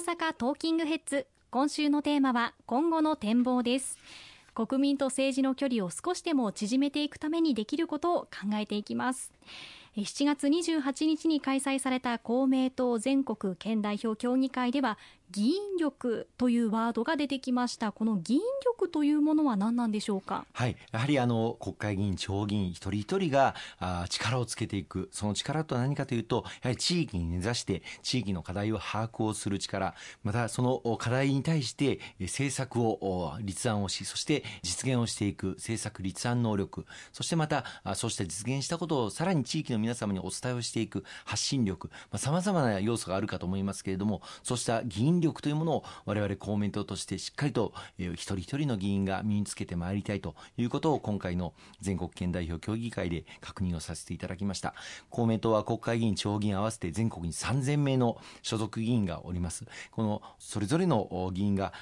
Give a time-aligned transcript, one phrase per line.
[0.00, 1.26] 阪トーキングヘッズ。
[1.50, 3.98] 今週のテーマは今後の展望です。
[4.54, 9.30] 国民と政治の距離を少しでも縮めていくためにできることを考えていきます。
[9.96, 14.98] 7月28日に開催された公明党全国県代表協議会では
[15.32, 17.92] 議員力というワードが出てきました。
[17.92, 20.44] この議員力というものは何なんでしょうか？
[20.52, 20.76] はい。
[20.90, 25.08] やはりあの国会議員地方議員一人一人があ力をつけていく。
[25.12, 29.94] その力とは何かというとやはり地域に根ざして地域の課題を把握をする力。
[30.24, 35.50] またその課題に対して政策を立案をしそして実現をしていく。
[35.58, 36.86] 政策立案能力。
[37.12, 54.74] そしてまたそうした実現したことをさらに地域の皆様にお伝えをしていく発信力さまざ、まな要素があるかと思いますけれどもそうした議員力というものを我々公明党としてしっかりと、えー、一人一人の議員が身につけてまいりたいということを今回の全国県代表協議会で確認をさせていただきました。
[55.08, 59.64] 公明党は国会議員地方議員合わせて全国に3000名の所属議員がおります。
[59.90, 61.72] このそれぞれの議員が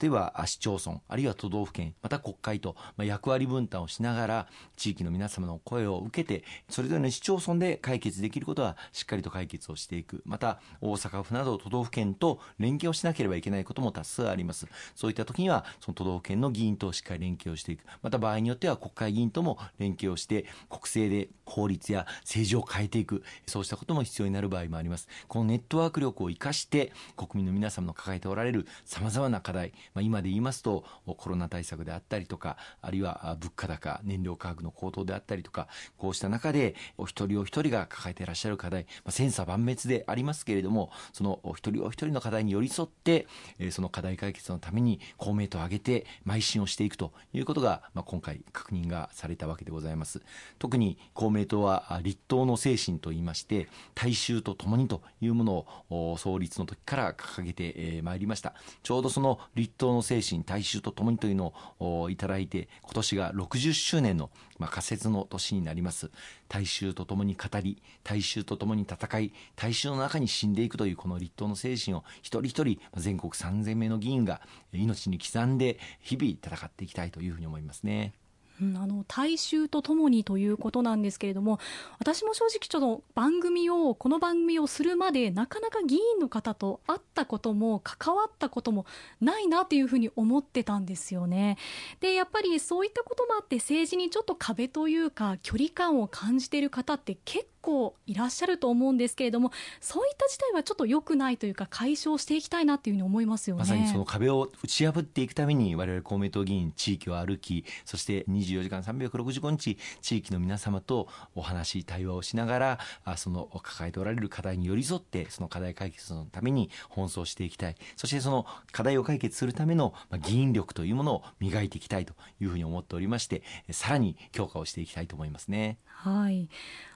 [0.00, 10.22] 例えば市町村あるいは都道府県また国会と、役割分担をしながら地域の皆様の声を受けてそれぞれの市町村で解決できることはしっかりと解決をしていく。
[10.24, 14.66] また大阪府など都道府県と連携をしなければいけないことも多数あります。
[14.94, 17.84] そういった時にはその都道府県の議員としっかり連携をしていく。
[18.02, 23.22] また場合によっては国会議員とも連携をして国政で法律や政治を変えていく。
[23.46, 25.08] そうしたことも必要になる場合もあります。
[25.28, 43.26] このネットワーク力を生かして国民の皆様の抱えておられるさまざまな課題まあ、今で言いますとコロナ対策であったりとかあるいは物価高燃料価格の高騰であったりとかこうした中でお一人お一人が抱えていらっしゃる課題、まあ、千差万別でありますけれどもそのお一人お一人の課題に寄り添って、
[43.70, 50.22] その課題解決のために公明党を挙げて邁進をしていくということが、まあ、今回確認がされたわけでございます。
[50.58, 58.54] 特に公明党は立党の精神といいまして大衆とともにというものを創立の時から掲げてまいりました。
[58.82, 66.10] ちょうどその立党の精神大衆とともにというのをいただいて今年が60周年の、まあ、仮説の年になります
[66.48, 74.40] 大衆とともに語り大衆とともに戦い大衆の中に死んでいくというこの立党の精神を一人一人全国3000名の議員が
[74.72, 78.12] 命に刻んで日々戦っていきたいというふうに思いますね。
[78.60, 81.58] うん、あの大衆とともにということなんですけれども
[81.98, 88.86] 私も正直ちょっと番組をこの番組をするまでなかなか議員の方と会ったことも関わったことも
[89.20, 91.56] ないなというふうに思ってたんですよね。
[92.00, 103.60] でやっぱりそういったこともあって政治にちょっと壁というか距離感を感じている方って結構いらっしゃると思うんですけれどもそういった事態はちょっと良くないというか解消していきたいなというふうに思いますよね。
[103.60, 112.78] まさにその壁を打ち破っていくために我々公明党議員地域を歩きそして24時間365日地域の皆様とお話対話をしながら
[113.16, 117.76] その抱えておられる課題に寄り添ってその課題解決のために奔走していきたい。
[117.96, 125.78] そしてその課題を解決するための議員力というものを磨いていきたいというふうに思っておりましてさらに強化をしていきたいと思いますね。
[125.86, 126.48] はい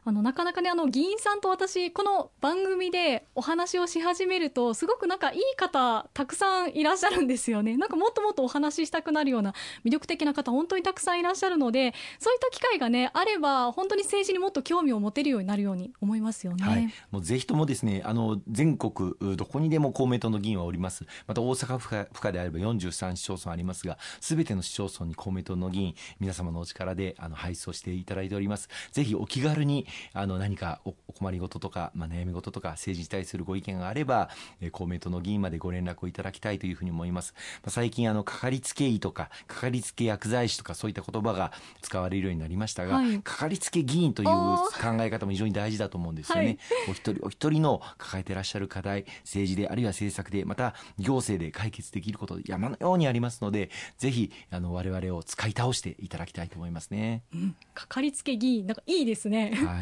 [0.05, 7.77] あのなかなかねあの議員さんと私この番組でお話をし始めるとすごくなんかいい方たくさんいらっしゃるんですよね。
[7.77, 9.55] なんかもっともっとお話ししたくなるような
[9.85, 21.05] 魅力的な方本当にたくさんいらっしゃるのでそういった機会がねあれば本当に政治にもっと興味を持てるようになるように思いますよね、はい、もうぜひともですねあの全国どこにでも公明党の議員はおります。
[21.29, 28.69] また大阪府下府下であれば43市町村ありますがすべての市町村に公明党の議員皆様のお力であの配送していただいております。
[28.91, 34.31] ぜひお気軽にあの何かお困りごととか、まあ、悩み事とか政治に対するご意見があれば、
[34.61, 46.59] えー、公明党の議員までご連絡をいただきたいというふうに思います、まあ、最近あのかかりつけ医とかかかりつけ薬剤師とかそういった言葉が使われるようになりましたが、はい、かかりつけ議員という考え方も非常に大事だと思うんですよね、はい、
[46.91, 59.53] お一人お一人の抱えていらっしゃる課題政治であるいは政策でまた行政で解決できること山のようにありますのでぜひあの我々を使い倒していただきたいと思いますね、うん、かかりつけ議員なんかいいですね。
[59.55, 59.82] は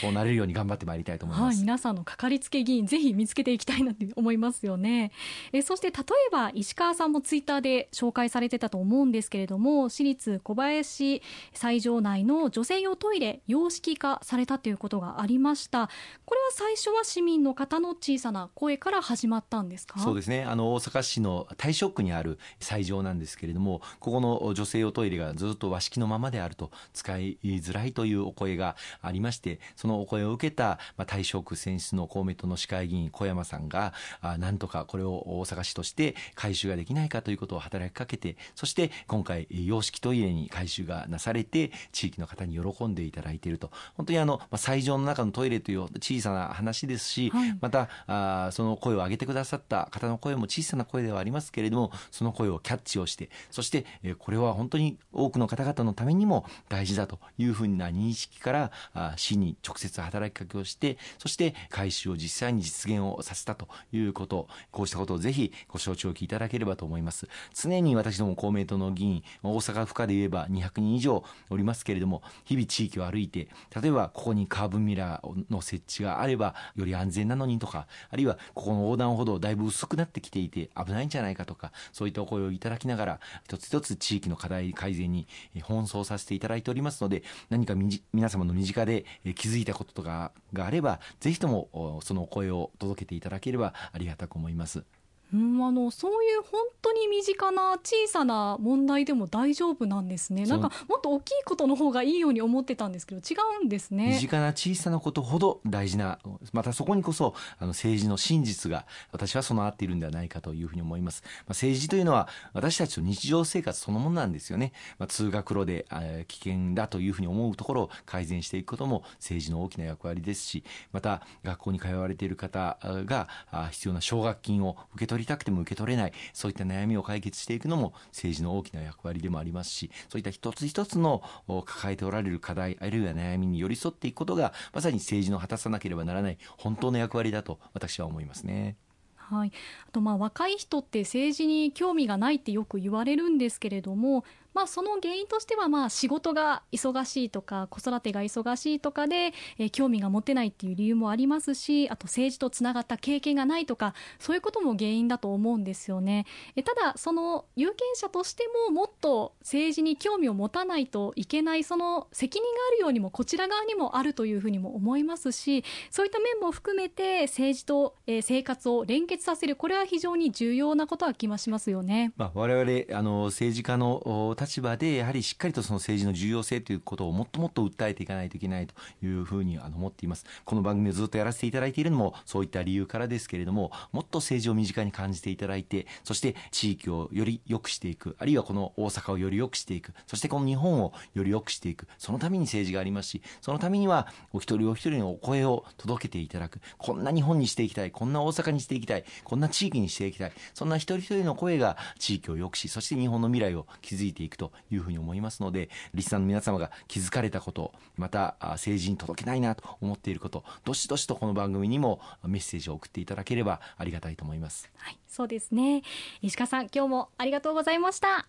[0.00, 5.12] そうなれるように頑張ってまいりたいと思います、はい、皆さんのかかりつけ議員ぜひ見つけていきたいなって思いますよね。
[5.52, 11.22] えそして例えば石川さんもツイッターで紹介されてたと思うんですけれども私立小林
[11.52, 15.88] 斎場内の女性用トイレ洋式化されたということがありました。
[16.24, 20.00] これは最初は市民の方の小さな声から始まったんですか？
[20.00, 20.44] そうですね。
[20.44, 43.70] あの大阪市の大正区にある斎場なんですけれどもここの女性用トイレがずっと和式のままであると使いづらいというお声がありましてそそのお声を受けた、まあ、対象区選出の公明党の市会議員小山さんがあなんとかこれを大阪市として回収ができないかということを働きかけてそして今回洋式トイレに回収がなされて地域の方に喜んでいただいていると。
[43.96, 64.48] 本当にあの、まあ、最上の中のトイレという小さな話ですし、はい、またあその声を上げてくださった方の声も小さな声ではありますけれどもその声をキャッチをしてそして、えこれは本当に多くの方々のためにも大事だというふうな認識からあ市に直接働きかけをしてそして回収を実際に実現をさせたということ。
[64.70, 67.28] こうしたことをぜひご承知おきいただければと思います。
[67.54, 73.48] 常に私ども公明党の議員大阪府下で言えば200人以上おりますけれども日々地域を歩いて
[73.80, 85.26] 例えばここにカーブミラーの設置があればより安全なのにとかあるいはここの横断歩道だいぶ薄くなってきていて危ないんじゃないかとかそういったお声をいただきながら一つ一つ地域の課題改善に
[85.56, 87.74] 奔走させていただいておりますので何か
[88.12, 94.84] 皆様の身近で気づいたこととかがあればぜひともそのお声を届けていただければありがたく思います。
[95.34, 100.46] うん、あのそういう本当に身近な小さな問題でも大丈夫なんですね。
[100.46, 104.10] なんかもっと大きいことの方がいいように思ってたんですけど違うんですね。
[104.14, 106.18] 身近な小さなことほど大事な
[106.52, 111.22] またそこにこそあの政治の真実が私は備わっているんではないかというふうに思います。
[111.24, 114.72] まあ、政治というのは私たちの日常生活そのものなんですよね。
[114.98, 123.28] まあ、通学路で、え危険だというふうに思うところを改善していくことも政治の大きな役割ですし、また学校に通われている方が
[123.70, 131.22] 必要な奨学金を受け取取りたくても受け取れないそういった悩みを解決していくのも政治の大きな役割でもありますしそういった一つ一つの
[131.64, 138.76] 抱えておられる課題あるいは悩みに寄り添っていくことがまさに政治の果たさなければならない本当の役割だと私は思いますね。
[139.16, 139.52] はい、
[139.88, 144.24] あとまあ若い人って政治に興味がないってよく言われるんですけれども
[144.56, 156.24] まあ、その原因としてはまあ仕事が忙しいとか子育てが忙しいとかで、えー、興味が持てないっていう理由もありますしあと政治とつながった経験がないとかそういうことも原因だと思うんですよね。
[156.56, 172.14] えただその有権者としてももっと政治に興味を持たないといけないその責任があるようにもこちら側にもあるというふうにも思いますしそういった面も含めて政治と、えー、生活を連結させるこれは非常に重要なことは気がしますよね。
[172.16, 180.24] まあ、我々あの政治家の立場でやはりしっかりとその政治の重要性ということをもっともっと訴えていかないといけないというふうにあの思っています。
[180.44, 196.60] この番組をずっとやらせていただいているのもそういった理由からですけれどももっと政治を身近に感じていただいてそして地域をより良くしていくあるいはこの大阪をより良くしていくそしてこの日本をより良くしていくそのために政治がありますしそのためにはお一人お一人のお声を届けていただく。
[196.78, 204.35] こんな日本にしていきたいこんな大阪にしていきたいこんな地域にしていきたいそんな一人一人の声が地域を良くしそして日本の未来を築いていく。
[204.36, 214.70] といういうふうに思いますのでリスナーの皆様が気づかれたことまた政治に届けないなと思っていることどしどしとこの番組にもメッセージを送っていただければありがたいと思います。
[214.76, 215.82] はい、そうですね
[216.22, 218.24] 石川さん今日もありがとうございました